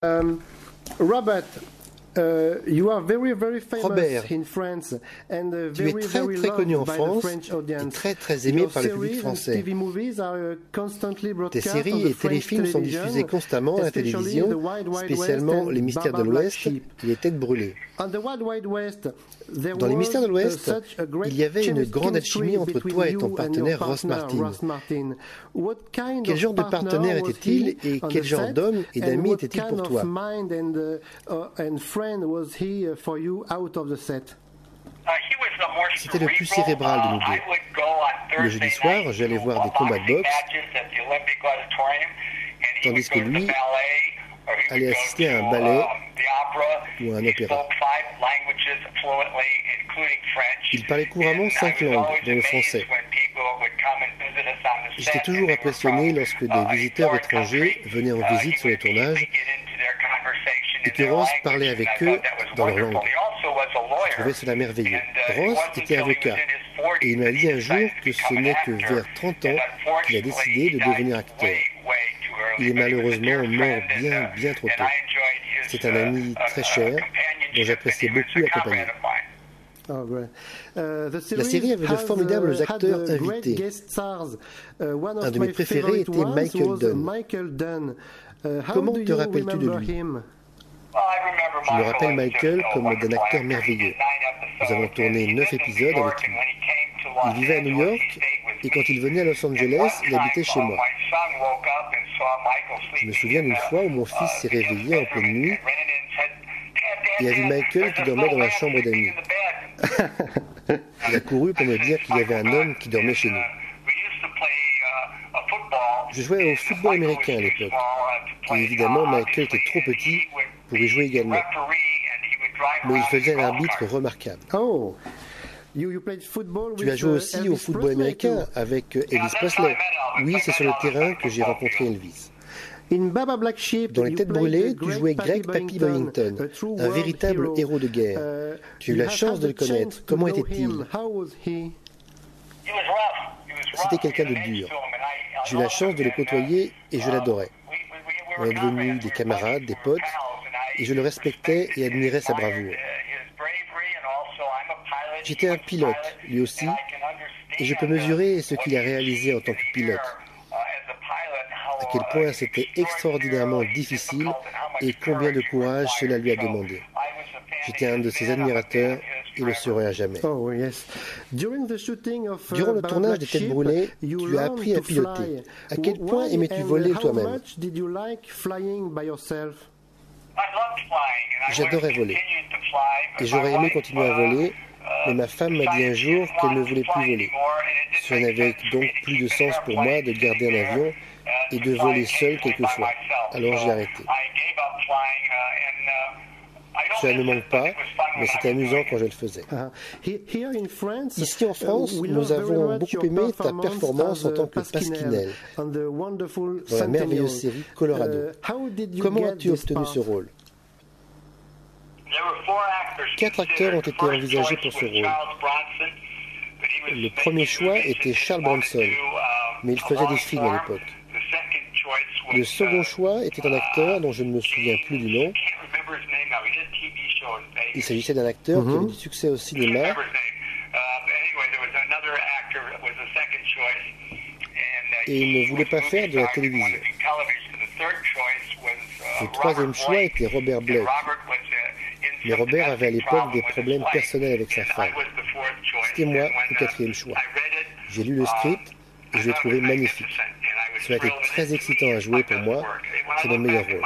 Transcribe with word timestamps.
Um, 0.00 0.44
Robert, 1.00 1.44
uh, 2.16 2.56
you 2.66 2.90
are 2.90 3.00
very, 3.00 3.32
very 3.34 3.60
famous 3.60 3.84
Robert, 3.84 4.30
in 4.30 4.44
France 4.44 4.94
and 5.30 5.52
uh, 5.52 5.72
tu 5.72 5.82
es 5.82 5.92
very, 5.92 6.02
très 6.04 6.20
very 6.20 6.36
très 6.36 6.50
connu 6.50 6.76
en 6.76 6.84
France 6.84 7.24
et 7.24 7.88
très 7.90 8.14
très 8.14 8.48
aimé 8.48 8.62
Your 8.62 8.70
par 8.70 8.82
le 8.82 8.88
public 8.90 9.18
français. 9.18 9.62
Uh, 9.62 10.56
Tes 11.50 11.60
séries 11.60 12.06
et 12.06 12.14
téléfilms 12.14 12.66
sont 12.66 12.80
diffusés 12.80 13.24
constamment 13.24 13.76
à 13.78 13.82
la 13.82 13.90
télévision, 13.90 14.48
spécialement 14.94 15.68
Les 15.68 15.82
Mystères 15.82 16.12
de 16.12 16.22
l'Ouest 16.22 16.66
et 16.66 16.82
Les 17.04 17.16
Têtes 17.16 17.38
Brûlées. 17.38 17.74
Dans 17.98 19.86
Les 19.86 19.96
Mystères 19.96 20.22
de 20.22 20.26
uh, 20.26 20.30
l'Ouest, 20.30 20.72
il 21.26 21.34
y 21.34 21.44
avait 21.44 21.66
une 21.66 21.84
grande 21.84 22.16
alchimie 22.16 22.56
entre 22.56 22.80
toi 22.80 23.08
et 23.08 23.14
ton 23.14 23.30
partenaire 23.30 23.84
Ross 23.86 24.04
Martin. 24.04 25.16
Quel 26.24 26.36
genre 26.36 26.54
de 26.54 26.62
partenaire 26.62 27.16
était-il 27.16 27.76
et 27.84 28.00
quel 28.08 28.24
genre 28.24 28.52
d'homme 28.52 28.84
et 28.94 29.00
d'ami 29.00 29.32
était-il 29.32 29.64
pour 29.64 29.82
toi? 29.82 30.04
Mind 31.98 32.22
and, 32.22 32.24
uh, 32.24 32.36
uh, 32.36 32.40
and 32.40 32.48
friend 32.48 32.48
was 32.48 32.54
he 32.54 32.88
uh, 32.88 32.96
for 32.96 33.18
you 33.18 33.44
out 33.50 33.76
of 33.76 33.88
the 33.88 33.96
set? 33.96 34.36
C'était 35.96 36.18
le 36.18 36.26
plus 36.26 36.46
cérébral 36.46 37.00
de 37.02 37.08
nous 37.08 37.18
deux. 37.18 38.42
Le 38.42 38.48
jeudi 38.48 38.70
soir, 38.70 39.12
j'allais 39.12 39.38
voir 39.38 39.64
des 39.64 39.70
combats 39.70 39.98
de 39.98 40.06
boxe, 40.06 40.30
tandis 42.82 43.08
que 43.08 43.18
lui 43.18 43.48
allait 44.70 44.90
assister 44.92 45.28
à 45.28 45.38
un 45.38 45.50
ballet 45.50 45.84
ou 47.00 47.14
à 47.14 47.18
un 47.18 47.26
opéra. 47.26 47.68
Il 50.72 50.86
parlait 50.86 51.06
couramment 51.06 51.50
cinq 51.50 51.80
langues, 51.80 52.06
dont 52.24 52.34
le 52.34 52.42
français. 52.42 52.86
J'étais 54.98 55.20
toujours 55.20 55.50
impressionné 55.50 56.12
lorsque 56.12 56.44
des 56.44 56.64
visiteurs 56.70 57.14
étrangers 57.14 57.80
venaient 57.86 58.12
en 58.12 58.26
visite 58.36 58.58
sur 58.58 58.68
le 58.68 58.76
tournage 58.76 59.28
et 60.84 60.90
que 60.90 61.02
Ross 61.04 61.28
parlait 61.42 61.68
avec 61.70 61.88
eux 62.02 62.20
dans 62.56 62.66
leur 62.66 62.90
langue. 62.90 63.02
Je 64.10 64.14
trouvais 64.14 64.32
cela 64.34 64.54
merveilleux. 64.54 65.00
Ross 65.36 65.58
était 65.76 65.98
avocat 65.98 66.36
et 67.02 67.10
il 67.10 67.18
m'a 67.18 67.30
dit 67.30 67.50
un 67.50 67.58
jour 67.58 67.88
que 68.04 68.12
ce 68.12 68.34
n'est 68.34 68.56
que 68.64 68.72
vers 68.72 69.04
30 69.14 69.46
ans 69.46 69.56
qu'il 70.06 70.16
a 70.16 70.20
décidé 70.20 70.70
de 70.70 70.78
devenir 70.78 71.18
acteur. 71.18 71.48
Il 72.58 72.68
est 72.68 72.72
malheureusement 72.72 73.48
mort 73.48 73.78
bien, 73.98 74.30
bien 74.36 74.52
trop 74.54 74.68
tôt. 74.68 74.84
C'est 75.68 75.84
un 75.84 75.94
ami 75.94 76.34
très 76.48 76.62
cher 76.62 76.96
dont 77.56 77.62
j'appréciais 77.62 78.08
beaucoup 78.08 78.38
la 78.38 78.48
compagnie. 78.48 78.82
Oh, 79.90 80.04
great. 80.04 80.28
Uh, 80.76 81.08
the 81.08 81.34
La 81.34 81.44
série 81.44 81.72
avait 81.72 81.86
de 81.86 81.96
formidables 81.96 82.54
uh, 82.54 82.62
acteurs 82.62 83.08
uh, 83.08 83.12
invités. 83.12 83.56
Uh, 84.80 84.92
one 84.94 85.16
of 85.16 85.24
Un 85.24 85.30
de 85.30 85.38
mes 85.38 85.48
préférés 85.48 86.00
était 86.00 86.10
ones 86.10 86.34
Michael 86.94 87.56
Dunn. 87.56 87.94
Uh, 88.44 88.60
Comment 88.70 88.92
do 88.92 89.02
te 89.02 89.10
you 89.10 89.16
rappelles-tu 89.16 89.56
de 89.56 89.70
lui? 89.78 90.02
Je 90.94 91.74
me 91.74 91.82
rappelle 91.82 92.14
Michael 92.14 92.64
comme 92.72 92.84
d'un 92.84 93.16
acteur 93.16 93.42
merveilleux. 93.44 93.94
Nous 94.60 94.72
avons 94.72 94.88
tourné 94.88 95.34
neuf 95.34 95.52
épisodes 95.52 95.96
avec 95.96 96.26
lui. 96.26 96.34
Il 97.26 97.32
vivait 97.40 97.56
à 97.58 97.60
New 97.60 97.78
York 97.78 98.18
et 98.64 98.70
quand 98.70 98.88
il 98.88 99.00
venait 99.00 99.20
à 99.20 99.24
Los 99.24 99.46
Angeles, 99.46 100.00
il 100.06 100.14
habitait 100.14 100.44
chez 100.44 100.60
moi. 100.60 100.76
Je 102.94 103.06
me 103.06 103.12
souviens 103.12 103.42
d'une 103.42 103.56
fois 103.68 103.82
où 103.82 103.88
mon 103.88 104.04
fils 104.04 104.30
s'est 104.40 104.48
réveillé 104.48 105.00
en 105.00 105.04
pleine 105.12 105.32
nuit 105.32 105.58
et 107.20 107.28
a 107.28 107.32
vu 107.32 107.44
Michael 107.44 107.92
qui 107.94 108.02
dormait 108.04 108.28
dans 108.28 108.38
la 108.38 108.50
chambre 108.50 108.80
d'amis. 108.80 109.12
Il 111.08 111.16
a 111.16 111.20
couru 111.20 111.52
pour 111.52 111.66
me 111.66 111.78
dire 111.78 111.98
qu'il 112.00 112.16
y 112.16 112.20
avait 112.20 112.36
un 112.36 112.52
homme 112.52 112.74
qui 112.76 112.88
dormait 112.88 113.14
chez 113.14 113.30
nous. 113.30 113.42
Je 116.12 116.22
jouais 116.22 116.52
au 116.52 116.56
football 116.56 116.94
américain 116.94 117.36
à 117.36 117.40
l'époque. 117.40 117.72
Et 118.50 118.64
évidemment, 118.64 119.06
Michael 119.06 119.44
était 119.44 119.60
trop 119.70 119.80
petit 119.86 120.28
pour 120.68 120.78
y 120.78 120.86
jouer 120.88 121.04
également. 121.04 121.36
Mais 122.86 122.98
il 122.98 123.02
faisait 123.18 123.34
un 123.34 123.44
arbitre 123.44 123.84
remarquable. 123.86 124.40
Oh, 124.52 124.96
you, 125.74 125.90
you 125.90 126.00
played 126.00 126.22
football 126.22 126.74
Tu 126.76 126.84
with, 126.84 126.92
as 126.92 126.96
joué 126.96 127.12
uh, 127.12 127.16
aussi 127.16 127.36
au 127.40 127.44
Elvis 127.44 127.56
football 127.56 127.82
Presley, 127.82 128.02
américain 128.02 128.46
avec 128.54 128.96
euh, 128.96 129.02
Elvis 129.10 129.32
Presley. 129.36 129.76
Oui, 130.24 130.36
c'est 130.42 130.52
sur 130.52 130.64
le 130.64 130.72
terrain 130.80 131.14
que 131.14 131.28
j'ai 131.28 131.42
rencontré 131.42 131.86
Elvis. 131.86 132.30
In 132.90 133.08
Baba 133.08 133.36
Black 133.36 133.58
Sheep, 133.58 133.92
Dans 133.92 134.04
les 134.04 134.14
têtes 134.14 134.28
played 134.28 134.40
brûlées, 134.40 134.74
tu 134.74 134.92
jouais 134.92 135.14
Greg 135.14 135.44
Pappy 135.46 135.78
Boyington, 135.78 136.36
a 136.40 136.48
true 136.48 136.74
un 136.80 136.88
véritable 136.88 137.44
hero. 137.44 137.54
héros 137.58 137.78
de 137.78 137.86
guerre. 137.86 138.18
Uh, 138.18 138.58
Tu 138.78 138.92
as 138.92 138.94
eu 138.94 138.96
la 138.96 139.08
chance 139.10 139.40
de 139.40 139.48
le 139.48 139.52
connaître. 139.52 140.02
Comment 140.06 140.26
était-il? 140.28 140.70
C'était 143.74 143.98
quelqu'un 143.98 144.24
de 144.24 144.34
dur. 144.44 144.68
J'ai 145.44 145.56
eu 145.56 145.60
la 145.60 145.68
chance 145.68 145.94
de 145.94 146.02
le 146.02 146.10
côtoyer 146.16 146.72
et 146.90 147.00
je 147.00 147.10
l'adorais. 147.10 147.50
On 148.38 148.44
est 148.46 148.54
devenus 148.54 149.02
des 149.02 149.10
camarades, 149.10 149.64
des 149.64 149.76
potes, 149.84 150.00
et 150.78 150.84
je 150.84 150.94
le 150.94 151.00
respectais 151.02 151.68
et 151.76 151.86
admirais 151.86 152.20
sa 152.20 152.34
bravoure. 152.34 152.72
J'étais 155.24 155.48
un 155.48 155.58
pilote, 155.58 156.16
lui 156.28 156.40
aussi, 156.40 156.66
et 157.58 157.64
je 157.64 157.74
peux 157.78 157.86
mesurer 157.86 158.40
ce 158.40 158.54
qu'il 158.54 158.76
a 158.76 158.80
réalisé 158.80 159.34
en 159.34 159.40
tant 159.40 159.52
que 159.52 159.72
pilote. 159.74 159.98
À 161.80 161.84
quel 161.92 162.02
point 162.12 162.32
c'était 162.32 162.68
extraordinairement 162.76 163.62
difficile 163.74 164.30
et 164.80 164.94
combien 165.04 165.32
de 165.32 165.42
courage 165.50 165.88
cela 165.98 166.18
lui 166.18 166.32
a 166.32 166.36
demandé. 166.36 166.82
J'étais 167.66 167.86
un 167.86 167.98
de 167.98 168.10
ses 168.10 168.30
admirateurs 168.30 168.98
et 169.36 169.42
le 169.42 169.54
serai 169.54 169.86
à 169.86 169.92
jamais. 169.92 170.24
Oh 170.24 170.50
yes. 170.52 170.86
During 171.32 171.66
the 171.66 171.76
shooting 171.76 172.28
of, 172.28 172.50
uh, 172.50 172.54
Durant 172.54 172.72
le 172.72 172.82
tournage 172.82 173.18
des 173.18 173.26
Têtes 173.26 173.48
brûlées, 173.48 173.90
you 174.02 174.28
tu 174.28 174.38
as 174.38 174.44
appris 174.44 174.74
à 174.74 174.80
piloter. 174.80 175.42
À 175.70 175.76
quel 175.76 175.98
point 175.98 176.26
aimais-tu 176.28 176.62
voler 176.62 176.92
toi-même? 176.92 177.40
J'adorais 181.52 181.92
voler. 181.92 182.18
Et 183.20 183.26
j'aurais 183.26 183.52
aimé 183.52 183.70
continuer 183.70 184.06
à 184.06 184.14
voler, 184.14 184.52
mais 185.06 185.14
ma 185.14 185.26
femme 185.26 185.56
m'a 185.56 185.76
dit 185.76 185.84
un 185.84 185.94
jour 185.94 186.26
qu'elle 186.40 186.52
ne 186.52 186.62
voulait 186.62 186.82
plus 186.82 187.06
voler. 187.10 187.30
Cela 188.02 188.20
n'avait 188.20 188.54
donc 188.72 188.90
plus 189.02 189.18
de 189.18 189.28
sens 189.28 189.54
pour 189.64 189.74
moi 189.74 190.02
de 190.02 190.12
garder 190.12 190.50
un 190.50 190.72
avion 190.72 190.92
et 191.52 191.58
de 191.58 191.74
voler 191.74 192.06
seul 192.06 192.38
quelquefois. 192.40 192.90
Alors 193.32 193.56
j'ai 193.58 193.70
arrêté. 193.70 194.04
Cela 197.00 197.14
ne 197.14 197.22
manque 197.22 197.44
pas, 197.48 197.66
mais 198.18 198.26
c'était 198.26 198.50
amusant 198.50 198.82
quand 198.90 198.98
je 198.98 199.04
le 199.04 199.10
faisais. 199.10 199.44
France, 200.68 201.18
Ici 201.18 201.44
en 201.44 201.54
France, 201.54 201.92
we 201.92 202.10
nous 202.10 202.32
avons 202.32 202.76
beaucoup 202.78 203.06
aimé 203.06 203.32
ta 203.36 203.52
performance 203.52 204.24
en 204.24 204.32
tant 204.32 204.44
uh, 204.46 204.48
que 204.48 204.60
Pasquinel 204.60 205.30
dans 205.56 206.78
la 206.78 206.86
merveilleuse 206.88 207.40
série 207.40 207.62
Colorado. 207.74 208.18
Uh, 208.18 208.52
how 208.52 208.68
did 208.68 208.94
you 208.94 209.02
Comment 209.02 209.28
as-tu 209.28 209.50
obtenu 209.50 209.86
ce 209.86 209.98
rôle? 210.00 210.28
Quatre 213.16 213.40
acteurs 213.40 213.74
ont 213.74 213.80
été 213.80 214.00
envisagés 214.00 214.56
pour 214.56 214.72
ce 214.72 214.84
rôle. 214.84 215.08
Le 216.90 217.08
premier 217.22 217.46
choix 217.46 217.78
était 217.78 218.14
Charles 218.14 218.42
Bronson, 218.42 218.86
mais 219.64 219.72
il 219.72 219.80
faisait 219.80 220.06
des 220.06 220.16
films 220.16 220.44
à 220.44 220.52
l'époque. 220.54 220.86
Le 222.34 222.44
second 222.44 222.82
choix 222.82 223.24
était 223.24 223.46
un 223.46 223.54
acteur 223.54 224.00
dont 224.00 224.12
je 224.12 224.22
ne 224.22 224.32
me 224.32 224.40
souviens 224.40 224.76
plus 224.86 224.98
du 224.98 225.18
nom. 225.18 225.32
Il 227.74 227.82
s'agissait 227.82 228.14
d'un 228.14 228.26
acteur 228.26 228.64
qui 228.64 228.70
avait 228.74 228.86
du 228.86 228.94
succès 228.94 229.28
au 229.28 229.36
cinéma 229.36 229.94
et 235.06 235.16
il 235.16 235.42
ne 235.42 235.50
voulait 235.50 235.64
pas 235.64 235.80
faire 235.82 236.08
de 236.08 236.18
la 236.18 236.26
télévision. 236.28 236.78
Le 239.20 239.26
troisième 239.32 239.74
choix 239.74 240.02
était 240.02 240.26
Robert 240.26 240.60
Blake. 240.60 240.86
Mais 242.24 242.34
Robert 242.34 242.68
avait 242.70 242.88
à 242.88 242.90
l'époque 242.90 243.32
des 243.32 243.42
problèmes 243.42 243.84
personnels 243.92 244.34
avec 244.34 244.52
sa 244.52 244.64
femme. 244.64 244.90
C'était 245.88 246.04
moi 246.04 246.28
le 246.50 246.56
quatrième 246.56 246.94
choix. 246.94 247.16
J'ai 247.88 248.04
lu 248.04 248.16
le 248.16 248.26
script 248.26 248.72
et 249.14 249.18
je 249.18 249.28
l'ai 249.28 249.34
trouvé 249.34 249.60
magnifique. 249.60 250.18
Cela 250.80 250.98
a 251.02 251.06
été 251.06 251.14
très 251.22 251.54
excitant 251.54 251.90
à 251.96 252.00
jouer 252.00 252.22
pour 252.22 252.38
moi. 252.38 252.62
C'est 253.22 253.28
le 253.28 253.38
meilleur 253.38 253.64
rôle. 253.64 253.82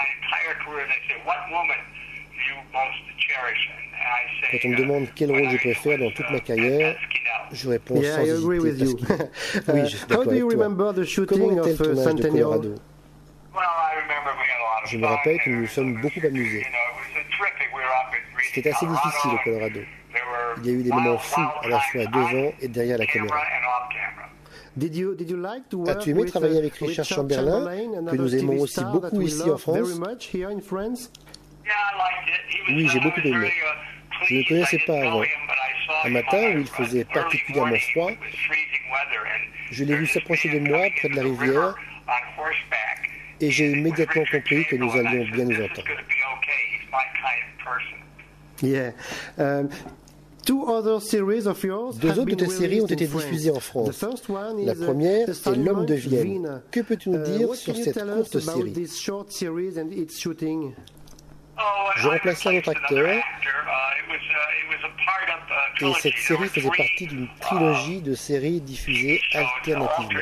Quand 4.50 4.58
on 4.64 4.69
me 4.69 4.76
demande 4.76 5.06
quel 5.14 5.31
rôle 5.31 5.49
je 5.50 5.56
préfère 5.56 5.99
dans 5.99 6.11
toute 6.11 6.28
ma 6.31 6.40
carrière, 6.40 6.96
je 7.52 7.69
réponds 7.69 8.00
Yeah, 8.00 8.17
sans 8.17 8.25
I 8.26 8.31
agree 8.31 8.58
with 8.58 8.78
you. 8.81 8.85
hésiter. 8.85 9.06
Pasquine. 9.67 9.75
oui, 9.75 9.81
je 9.85 9.96
suis 9.96 10.06
d'accord 10.06 10.26
how 10.26 10.31
do 10.31 10.37
you 10.37 10.46
avec 10.46 10.56
toi. 10.58 10.64
remember 10.67 10.93
the 10.93 10.94
Comment 10.94 11.06
shooting 11.06 11.43
était 11.43 11.55
le 11.55 11.61
of 11.61 11.81
uh, 11.81 11.85
tournage 11.85 12.14
de? 12.14 12.28
Colorado? 12.28 12.75
Je 14.87 14.96
me 14.99 15.06
rappelle 15.06 15.38
que 15.40 15.50
nous 15.50 15.61
nous 15.62 15.67
sommes 15.67 16.00
beaucoup 16.00 16.26
amusés. 16.26 16.67
C'était 18.54 18.70
assez 18.70 18.87
difficile 18.87 19.31
au 19.32 19.38
Colorado. 19.44 19.81
Il 20.58 20.66
y 20.66 20.70
a 20.70 20.72
eu 20.72 20.82
des 20.82 20.90
moments 20.90 21.19
fous 21.19 21.40
à 21.62 21.69
la 21.69 21.81
fois 21.81 22.04
devant 22.04 22.52
et 22.60 22.69
derrière 22.69 22.99
la 22.99 23.06
caméra. 23.06 23.43
As-tu 25.87 26.10
aimé 26.10 26.20
with, 26.20 26.31
travailler 26.31 26.54
uh, 26.54 26.58
avec 26.58 26.75
Richard 26.76 27.04
Chamberlain, 27.04 27.66
que 28.10 28.16
nous 28.16 28.34
aimons 28.34 28.60
aussi 28.60 28.82
beaucoup 28.84 29.20
ici 29.20 29.50
en 29.50 29.58
France? 29.58 30.00
Oui, 32.69 32.88
j'ai 32.88 33.00
beaucoup 33.00 33.20
aimé. 33.20 33.52
Je 34.25 34.34
ne 34.34 34.38
le 34.40 34.49
connaissais 34.49 34.78
pas 34.87 34.99
avant. 34.99 35.22
Un 36.04 36.10
matin 36.10 36.54
où 36.54 36.58
il 36.58 36.66
faisait 36.66 37.04
particulièrement 37.04 37.76
froid, 37.93 38.10
je 39.70 39.84
l'ai 39.84 39.96
vu 39.96 40.06
s'approcher 40.06 40.49
de 40.49 40.69
moi 40.69 40.87
près 40.99 41.08
de 41.08 41.16
la 41.16 41.22
rivière 41.22 41.75
et 43.40 43.50
j'ai 43.50 43.72
immédiatement 43.72 44.25
compris 44.31 44.64
que 44.66 44.76
nous 44.76 44.90
allions 44.93 45.25
bien 45.32 45.44
nous 45.44 45.64
entendre. 45.64 45.88
Yeah. 48.62 48.93
Um, 49.38 49.69
Two 50.44 50.64
other 50.67 51.00
series 51.00 51.47
of 51.47 51.62
yours 51.62 51.99
Deux 51.99 52.19
autres 52.19 52.31
de 52.31 52.35
tes 52.35 52.49
séries 52.49 52.81
ont 52.81 52.87
été 52.87 53.06
diffusées 53.06 53.53
en 53.53 53.61
France. 53.61 54.05
La 54.64 54.75
première 54.75 55.29
est 55.29 55.56
L'homme 55.56 55.87
de 55.87 55.94
Vienne. 55.94 56.62
Que 56.73 56.81
peux-tu 56.81 57.11
nous 57.11 57.19
Uh, 57.19 57.38
dire 57.38 57.55
sur 57.55 57.76
cette 57.76 57.94
courte 58.05 58.41
série 58.41 58.75
Je 61.97 62.09
remplaçais 62.09 62.49
un 62.49 62.59
autre 62.59 62.70
acteur 62.70 63.23
et 65.81 65.93
cette 66.00 66.17
série 66.17 66.49
faisait 66.49 66.69
partie 66.76 67.06
d'une 67.06 67.29
trilogie 67.41 68.00
de 68.00 68.14
séries 68.14 68.61
diffusées 68.61 69.20
alternativement. 69.35 70.20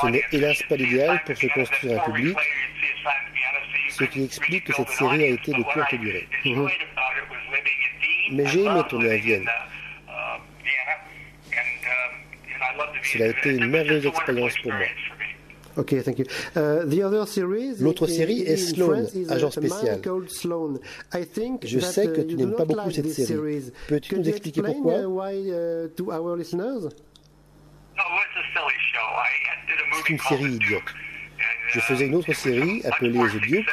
Ce 0.00 0.06
n'est 0.06 0.24
hélas 0.32 0.62
pas 0.68 0.76
l'idéal 0.76 1.22
pour 1.24 1.36
se 1.36 1.46
construire 1.48 2.00
un 2.00 2.04
public, 2.04 2.36
ce 3.98 4.04
qui 4.04 4.24
explique 4.24 4.64
que 4.64 4.72
cette 4.74 4.88
série 4.90 5.24
a 5.24 5.26
été 5.28 5.52
de 5.52 5.62
courte 5.62 5.94
durée. 5.94 6.28
Mhm. 6.44 6.68
Mais 8.32 8.46
j'ai 8.46 8.64
aimé 8.64 8.82
tourner 8.88 9.12
à 9.12 9.16
Vienne. 9.16 9.46
Cela 13.12 13.24
a 13.24 13.28
été 13.28 13.50
une 13.56 13.70
merveilleuse 13.70 14.06
expérience 14.06 14.52
pour 14.62 14.72
moi. 14.72 14.86
Okay, 15.76 16.02
thank 16.02 16.18
you. 16.18 16.24
Uh, 16.56 16.84
the 16.86 17.02
other 17.04 17.24
series 17.28 17.76
L'autre 17.80 18.08
série 18.08 18.40
est 18.42 18.56
Sloan, 18.56 19.04
agent 19.30 19.46
a 19.46 19.50
spécial. 19.52 19.84
man 19.92 20.00
called 20.02 20.28
Sloan. 20.28 20.80
I 21.14 21.24
think 21.24 21.64
Je 21.64 21.78
that, 21.78 21.86
sais 21.86 22.06
que 22.08 22.20
uh, 22.20 22.26
tu 22.26 22.32
you 22.32 22.36
n'aimes 22.38 22.54
pas 22.56 22.64
not 22.64 22.66
beaucoup 22.74 22.86
like 22.88 22.96
cette 22.96 23.04
this 23.04 23.14
série. 23.14 23.28
series. 23.28 23.72
Peux-tu 23.86 24.08
Could 24.10 24.18
nous 24.18 24.24
you 24.24 24.30
expliquer 24.30 24.60
explain, 24.60 24.74
pourquoi 24.74 25.00
uh, 25.02 25.06
why 25.06 25.88
to 25.96 26.10
our 26.10 26.36
listeners? 26.36 26.88
C'est 29.94 30.08
une 30.12 30.18
série 30.18 30.52
idiote. 30.54 30.82
Je 31.68 31.80
faisais 31.80 32.06
une 32.06 32.14
autre 32.16 32.32
série 32.32 32.82
appelée 32.84 33.12
The 33.12 33.40
Duke 33.40 33.66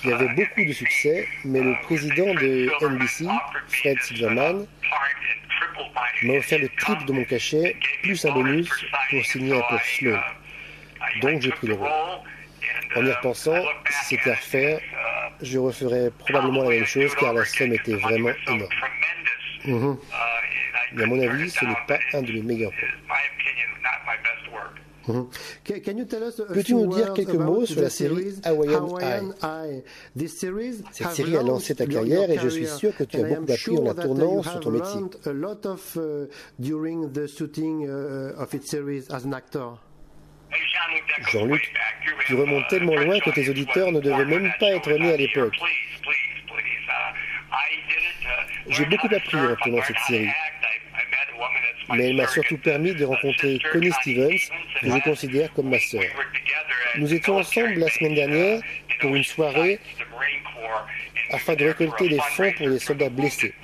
qui 0.00 0.12
avait 0.12 0.28
beaucoup 0.28 0.64
de 0.64 0.72
succès, 0.72 1.26
mais 1.44 1.60
le 1.60 1.74
président 1.82 2.34
de 2.34 2.70
NBC, 2.86 3.26
Fred 3.68 3.98
Silverman, 4.02 4.66
m'a 6.22 6.32
offert 6.34 6.58
le 6.58 6.68
triple 6.68 7.04
de 7.04 7.12
mon 7.12 7.24
cachet, 7.24 7.76
plus 8.02 8.24
un 8.24 8.32
bonus 8.32 8.70
pour 9.10 9.24
signer 9.24 9.56
un 9.56 9.62
pour 9.68 9.80
Sloan. 9.80 10.20
Donc 11.22 11.42
j'ai 11.42 11.50
pris 11.50 11.66
le 11.68 11.74
rôle. 11.74 11.88
En 12.96 13.04
y 13.04 13.12
repensant, 13.12 13.62
si 13.90 14.16
c'était 14.16 14.30
à 14.30 14.34
refaire, 14.34 14.80
je 15.42 15.58
referais 15.58 16.10
probablement 16.18 16.64
la 16.64 16.70
même 16.70 16.86
chose 16.86 17.14
car 17.14 17.32
la 17.32 17.44
somme 17.44 17.72
était 17.72 17.94
vraiment 17.94 18.32
énorme. 18.46 18.68
Mhm. 19.64 19.98
Mais 20.92 21.02
à 21.02 21.06
mon 21.06 21.20
avis, 21.20 21.50
ce 21.50 21.64
n'est 21.64 21.76
pas 21.86 21.98
un 22.14 22.22
de 22.22 22.32
mes 22.32 22.42
meilleurs 22.42 22.70
rôles. 22.70 23.07
Peux-tu 25.64 26.62
few 26.64 26.76
nous 26.84 26.86
dire 26.94 27.06
words 27.06 27.14
quelques 27.14 27.34
about 27.34 27.44
mots 27.44 27.66
sur 27.66 27.80
la 27.80 27.88
the 27.88 27.90
série 27.90 28.14
series? 28.14 28.40
Hawaiian 28.44 29.34
Eye? 29.42 29.82
This 30.16 30.38
series 30.38 30.82
Cette 30.92 31.10
série 31.12 31.36
a 31.36 31.42
lancé 31.42 31.74
ta 31.74 31.84
launched 31.84 31.92
your- 31.94 32.02
carrière 32.18 32.30
et 32.30 32.38
je 32.38 32.48
suis 32.48 32.62
career. 32.64 32.76
sûr 32.78 32.96
que 32.96 33.04
tu 33.04 33.16
as 33.16 33.22
beaucoup 33.24 33.52
appris 33.52 33.78
en 33.78 33.84
la 33.84 33.92
sure 33.92 33.94
that, 33.94 34.00
uh, 34.02 34.06
tournant 34.06 34.36
you 34.36 34.42
sur 34.42 34.52
have 34.52 34.60
ton 34.60 34.70
métier. 34.70 34.94
learned 35.00 35.16
a 35.26 35.32
lot 35.32 35.66
of 35.66 35.96
uh, 35.96 36.26
during 36.58 37.12
the 37.12 37.26
shooting 37.26 37.86
uh, 37.88 38.40
of 38.40 38.52
its 38.54 38.68
series 38.70 39.04
as 39.10 39.24
an 39.26 39.32
actor. 39.32 39.78
Jean-Luc, 41.30 41.60
tu 42.26 42.34
remontes 42.34 42.68
tellement 42.68 42.94
loin 42.96 43.18
que 43.20 43.30
tes 43.30 43.48
auditeurs 43.50 43.92
ne 43.92 44.00
devaient 44.00 44.24
même 44.24 44.50
pas 44.58 44.70
être 44.70 44.90
nés 44.92 45.12
à 45.12 45.16
l'époque. 45.16 45.52
J'ai 48.70 48.84
beaucoup 48.86 49.08
appris 49.14 49.36
en 49.38 49.56
tournant 49.56 49.82
cette 49.86 49.98
série. 50.06 50.28
Mais 51.94 52.10
elle 52.10 52.16
m'a 52.16 52.26
surtout 52.26 52.58
permis 52.58 52.94
de 52.94 53.04
rencontrer 53.04 53.58
Connie 53.72 53.92
Stevens, 54.02 54.38
que 54.80 54.90
je 54.90 55.02
considère 55.02 55.52
comme 55.54 55.70
ma 55.70 55.78
sœur. 55.78 56.02
Nous 56.96 57.12
étions 57.12 57.36
ensemble 57.36 57.74
la 57.74 57.88
semaine 57.88 58.14
dernière 58.14 58.60
pour 59.00 59.14
une 59.14 59.24
soirée 59.24 59.78
afin 61.30 61.54
de 61.54 61.64
récolter 61.66 62.08
des 62.08 62.20
fonds 62.30 62.52
pour 62.56 62.68
les 62.68 62.78
soldats 62.78 63.10
blessés. 63.10 63.54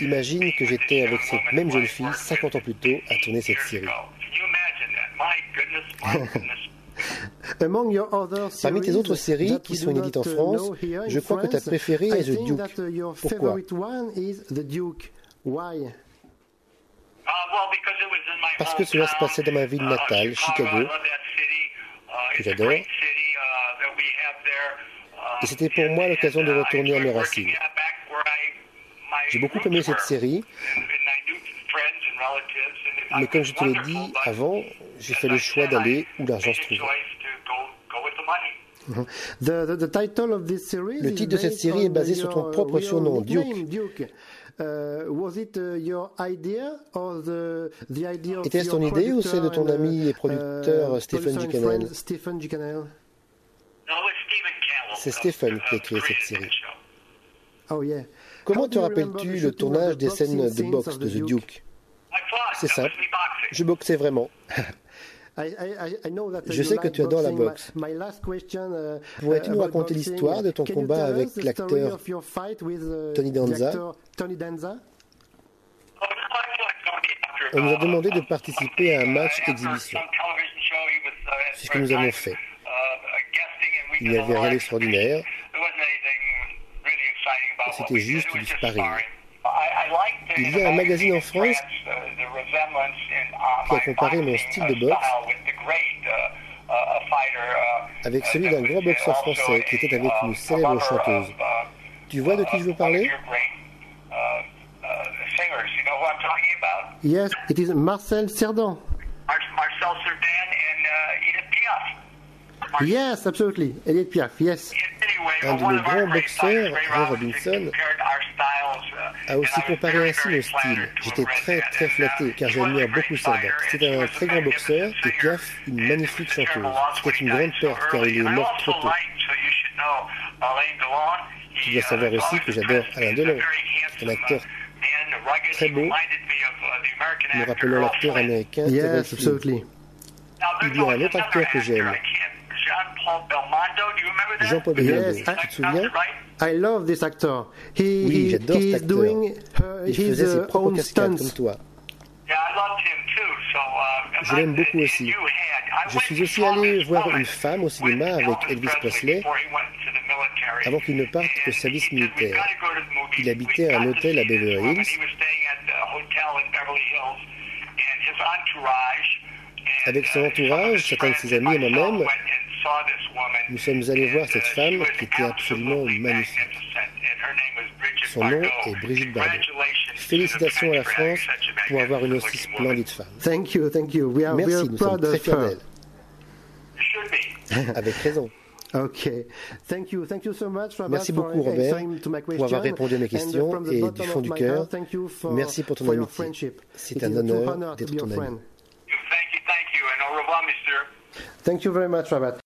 Imagine 0.00 0.50
que 0.58 0.64
j'étais 0.64 1.06
avec 1.06 1.20
cette 1.22 1.52
même 1.52 1.70
jeune 1.70 1.86
fille 1.86 2.06
50 2.14 2.56
ans 2.56 2.60
plus 2.60 2.74
tôt 2.74 2.96
à 3.10 3.14
tourner 3.22 3.40
cette 3.42 3.60
série. 3.60 3.86
Among 7.60 7.90
your 7.92 8.08
other 8.12 8.48
Parmi 8.62 8.80
tes 8.80 8.86
series 8.86 8.98
autres 8.98 9.14
séries 9.14 9.50
that 9.50 9.60
qui 9.60 9.76
sont 9.76 9.90
inédites 9.90 10.16
en 10.16 10.22
uh, 10.22 10.34
France, 10.34 10.70
je 11.08 11.20
crois 11.20 11.42
que 11.42 11.46
ta 11.46 11.60
préférée 11.60 12.08
I 12.08 12.12
est 12.12 12.24
The 12.24 12.44
Duke. 12.44 12.60
Pourquoi? 13.20 13.56
Why? 15.44 15.92
Parce 18.58 18.74
que 18.74 18.84
cela 18.84 19.06
se 19.06 19.16
passait 19.16 19.42
dans 19.42 19.52
ma 19.52 19.66
ville 19.66 19.82
natale, 19.82 20.34
Chicago, 20.34 20.86
que 22.34 22.42
j'adore. 22.42 22.72
Et 22.72 22.86
c'était 25.46 25.70
pour 25.70 25.88
moi 25.90 26.08
l'occasion 26.08 26.42
de 26.42 26.52
retourner 26.52 26.96
à 26.96 27.00
mes 27.00 27.12
racines. 27.12 27.50
J'ai 29.30 29.38
beaucoup 29.38 29.60
aimé 29.64 29.82
cette 29.82 30.00
série, 30.00 30.44
mais 33.16 33.26
comme 33.28 33.42
je 33.42 33.54
te 33.54 33.64
l'ai 33.64 33.80
dit 33.82 34.12
avant, 34.24 34.62
j'ai 34.98 35.14
fait 35.14 35.28
le 35.28 35.38
choix 35.38 35.66
d'aller 35.66 36.06
où 36.18 36.26
l'argent 36.26 36.52
se 36.52 36.60
trouvait. 36.60 36.80
The, 39.40 39.66
the, 39.66 39.76
the 39.76 39.88
title 39.88 40.32
of 40.32 40.46
this 40.46 40.68
series 40.68 41.00
Le 41.00 41.14
titre 41.14 41.32
de 41.32 41.36
cette 41.36 41.50
based 41.50 41.60
série 41.60 41.84
est 41.84 41.90
on 41.90 41.92
basé 41.92 42.14
sur 42.14 42.30
ton 42.30 42.50
propre 42.50 42.80
surnom, 42.80 43.20
Duke. 43.20 44.10
Uh, 44.60 45.06
was 45.08 45.38
it 45.38 45.56
uh, 45.56 45.74
your 45.76 46.10
idea 46.20 46.78
or 46.92 47.22
the, 47.22 47.70
the 47.88 48.06
idea 48.06 48.38
of 48.40 48.46
Était-ce 48.46 48.66
your 48.66 48.78
ton 48.78 48.86
idée 48.86 49.10
ou 49.10 49.22
celle 49.22 49.40
de 49.40 49.48
ton 49.48 49.64
producer 49.64 49.74
ami 49.74 50.08
et 50.08 50.10
and, 50.10 50.12
producteur 50.12 50.96
uh, 50.96 51.00
Stephen 51.00 51.34
friend 51.34 51.88
Stephen. 51.94 52.38
C'est 54.96 55.12
Stephen 55.12 55.60
qui 55.68 55.76
a 55.76 55.78
créé 55.78 56.00
cette 56.00 56.20
série. 56.20 56.50
Oh 57.70 57.82
yeah. 57.82 58.02
Comment 58.44 58.64
How 58.64 58.68
te 58.68 58.74
do 58.74 58.80
you 58.80 58.84
remember 58.84 59.04
rappelles-tu 59.12 59.40
le 59.40 59.52
tournage 59.52 59.96
des 59.96 60.10
scènes 60.10 60.36
de 60.36 60.62
boxe 60.70 60.98
de 60.98 61.08
The 61.08 61.24
Duke? 61.24 61.64
C'est 62.60 62.68
simple. 62.68 62.92
Je 63.52 63.64
boxais 63.64 63.96
vraiment. 63.96 64.28
Je 66.46 66.62
sais 66.62 66.76
que 66.76 66.88
tu 66.88 67.02
adores 67.02 67.22
la 67.22 67.32
boxe. 67.32 67.72
My, 67.74 67.92
my 67.92 67.94
last 67.98 68.24
question, 68.24 68.72
uh, 68.72 69.00
Pourrais-tu 69.20 69.50
nous 69.50 69.60
raconter 69.60 69.94
l'histoire 69.94 70.42
de 70.42 70.50
ton 70.50 70.64
combat 70.64 71.06
avec 71.06 71.28
l'acteur 71.36 71.98
uh, 71.98 73.14
Tony 73.14 73.30
Danza? 73.30 73.68
actor 73.68 73.96
Tony 74.16 74.36
Danza? 74.36 74.76
On 77.52 77.60
nous 77.60 77.74
a 77.74 77.76
demandé 77.78 78.10
de 78.10 78.20
participer 78.20 78.96
à 78.96 79.00
un 79.00 79.06
match 79.06 79.42
exhibition. 79.46 79.98
C'est 81.54 81.66
ce 81.66 81.70
que 81.70 81.78
nous 81.78 81.92
avons 81.92 82.12
fait. 82.12 82.36
Il 84.00 84.10
n'y 84.10 84.18
avait 84.18 84.38
rien 84.38 84.50
d'extraordinaire. 84.50 85.22
C'était 87.76 88.00
juste 88.00 88.32
du 88.32 88.46
sparring. 88.46 88.84
Il 90.36 90.56
y 90.56 90.62
a 90.62 90.68
un 90.68 90.72
magazine 90.72 91.16
en 91.16 91.20
France 91.20 91.56
qui 93.68 93.74
a 93.76 93.80
comparé 93.80 94.18
mon 94.18 94.36
style 94.36 94.66
de 94.66 94.74
boxe 94.74 95.06
avec 98.04 98.26
celui 98.26 98.50
d'un 98.50 98.62
grand 98.62 98.82
boxeur 98.82 99.16
français 99.18 99.64
qui 99.68 99.76
était 99.76 99.96
avec 99.96 100.12
une 100.22 100.34
célèbre 100.34 100.80
chanteuse. 100.82 101.32
Tu 102.08 102.20
vois 102.20 102.36
de 102.36 102.44
qui 102.44 102.58
je 102.58 102.64
veux 102.64 102.74
parler? 102.74 103.10
Yes, 107.02 107.30
it 107.48 107.58
is 107.58 107.72
Marcel 107.72 108.28
Cerdan. 108.28 108.78
Marcel 109.26 109.94
Cerdan 110.04 110.48
and 110.68 110.84
uh, 110.84 111.28
Edith 111.28 111.48
Piaf. 111.50 112.86
Yes, 112.86 113.26
absolutely. 113.26 113.74
Elliot 113.86 114.10
Piaf, 114.10 114.38
yes. 114.38 114.72
Un 115.42 115.54
de 115.54 115.62
nos 115.62 115.82
grands 115.82 116.06
boxeurs, 116.08 116.74
Ray 116.74 117.04
Robinson, 117.08 117.70
a 119.30 119.38
aussi 119.38 119.60
comparé 119.62 120.10
ainsi 120.10 120.28
nos 120.28 120.42
styles. 120.42 120.88
J'étais 121.02 121.24
très 121.24 121.60
très 121.72 121.88
flatté 121.88 122.32
car 122.36 122.48
j'admire 122.48 122.88
beaucoup 122.88 123.16
Cerdan. 123.16 123.50
C'était 123.70 123.94
un 123.96 124.06
très 124.06 124.26
grand 124.26 124.42
boxeur 124.42 124.92
et 125.04 125.10
Piaf 125.20 125.40
une 125.68 125.88
magnifique 125.88 126.32
chanteuse. 126.32 126.66
C'était 126.96 127.18
une 127.18 127.28
grande 127.30 127.52
perte 127.60 127.80
car 127.90 128.06
il 128.06 128.18
est 128.18 128.22
mort 128.22 128.56
trop 128.58 128.72
tôt. 128.72 128.90
Tu 131.54 131.72
dois 131.72 131.82
savoir 131.82 132.12
aussi 132.12 132.40
que 132.40 132.52
j'adore 132.52 132.84
Alain 132.96 133.12
Delon, 133.14 133.38
un 134.02 134.08
acteur 134.08 134.40
très 135.52 135.68
beau, 135.68 135.90
me 137.34 137.46
rappelant 137.46 137.80
l'acteur 137.80 138.16
américain 138.16 138.64
Yes, 138.66 139.12
absolutely. 139.12 139.62
Il 140.62 140.76
y 140.76 140.80
a 140.80 140.82
un 140.84 141.00
autre 141.02 141.20
acteur 141.20 141.44
que 141.52 141.60
j'aime, 141.60 141.92
Jean-Paul 144.40 144.74
Belmondo. 144.74 145.12
Yes, 145.12 145.24
Tu 145.24 145.48
te 145.48 145.52
souviens? 145.52 145.90
I 146.42 146.52
love 146.54 146.86
this 146.86 147.02
actor. 147.02 147.46
He, 147.74 148.04
Oui, 148.06 148.14
he, 148.14 148.30
j'adore 148.30 148.56
he 148.56 148.72
cet 148.72 148.82
acteur. 148.82 148.96
doing 148.96 149.34
her, 149.58 149.84
Il 149.86 149.94
his 149.94 150.08
faisait 150.10 150.26
ses 150.26 150.36
uh, 150.38 150.46
propres 150.46 150.76
cascades 150.76 151.16
comme 151.18 151.28
stunts. 151.28 151.36
toi. 151.36 151.56
Je 154.22 154.36
l'aime 154.36 154.54
beaucoup 154.54 154.78
aussi. 154.78 155.12
Je 155.90 155.98
suis 155.98 156.22
aussi 156.22 156.44
allé 156.44 156.84
voir 156.84 157.08
une 157.16 157.24
femme 157.24 157.64
au 157.64 157.68
cinéma 157.68 158.14
avec 158.14 158.36
Elvis 158.48 158.68
Presley 158.80 159.22
avant 160.66 160.78
qu'il 160.80 160.96
ne 160.96 161.04
parte 161.06 161.26
au 161.46 161.52
service 161.52 161.90
militaire. 161.92 162.36
Il 163.18 163.28
habitait 163.30 163.72
à 163.72 163.80
un 163.80 163.86
hôtel 163.86 164.18
à 164.18 164.24
Beverly 164.24 164.74
Hills 164.74 164.86
Avec 169.86 170.06
son 170.08 170.24
entourage, 170.24 170.84
certains 170.88 171.10
de 171.10 171.14
ses 171.16 171.34
amis 171.34 171.54
et 171.54 171.58
moi-même, 171.70 172.06
nous 173.50 173.58
sommes 173.58 173.82
allés 173.90 174.10
voir 174.12 174.26
cette 174.28 174.42
femme 174.44 174.82
qui 174.98 175.04
était 175.04 175.22
absolument 175.22 175.84
magnifique. 175.84 176.38
Son 178.12 178.24
nom 178.24 178.42
est 178.42 178.74
Brigitte 178.82 179.12
Bardot. 179.12 179.30
Félicitations 179.96 180.72
à 180.72 180.76
la 180.76 180.84
France 180.84 181.20
pour 181.68 181.80
avoir 181.80 182.04
une 182.04 182.14
aussi 182.14 182.36
splendide 182.38 182.88
femme. 182.88 183.06
Thank 183.22 183.54
you, 183.54 183.68
thank 183.70 183.94
you. 183.94 184.08
We 184.10 184.24
are, 184.24 184.34
we 184.34 184.46
Merci, 184.46 184.54
are 184.66 184.70
nous 184.70 184.76
sommes 184.78 185.00
très 185.00 185.18
fiers 185.18 185.34
d'elle. 185.36 185.58
Avec 187.76 187.94
raison. 187.96 188.30
Okay, 188.72 189.26
thank 189.66 189.90
you, 189.90 190.06
thank 190.06 190.24
you 190.24 190.32
so 190.32 190.48
much, 190.48 190.78
Robert, 190.78 190.90
Merci 190.90 191.12
for 191.12 191.24
beaucoup, 191.24 191.42
Robert, 191.42 191.74
answering 191.74 191.98
to 191.98 192.08
my 192.08 192.20
pour 192.22 192.34
avoir 192.34 192.48
question. 192.62 192.62
répondu 192.62 192.94
à 192.94 192.98
mes 192.98 193.04
And 193.06 193.08
questions 193.08 193.50
from 193.50 193.64
the 193.64 193.72
et 193.72 193.80
bottom 193.80 193.94
du 194.06 194.10
fond 194.12 194.18
of 194.20 194.22
du 194.22 194.30
my 194.30 194.38
cœur, 194.38 194.56
heart, 194.58 194.70
thank 194.70 194.92
you 194.92 195.08
for- 195.08 195.32
merci 195.32 195.64
pour 195.64 195.74
ton 195.74 195.84
for 195.86 195.94
your 195.94 196.04
amitié. 196.04 196.14
friendship. 196.14 196.60
C'est 196.76 196.94
It 196.94 197.02
un 197.02 197.10
is 197.10 197.18
a 197.18 197.22
true 197.24 197.30
honneur 197.32 197.48
honor 197.48 197.70
to 197.74 197.84
d'être 197.84 197.90
be 197.90 197.94
your 197.96 198.02
ton 198.06 198.06
ami. 198.12 198.14
friend. 198.14 198.38
Thank 198.86 199.32
you, 199.34 199.40
thank 199.44 199.74
you, 199.74 199.84
and 199.90 200.14
au 200.14 200.18
revoir, 200.20 200.42
monsieur. 200.44 200.86
Thank 201.42 201.64
you 201.64 201.72
very 201.72 201.88
much, 201.88 202.12
Robert. 202.12 202.39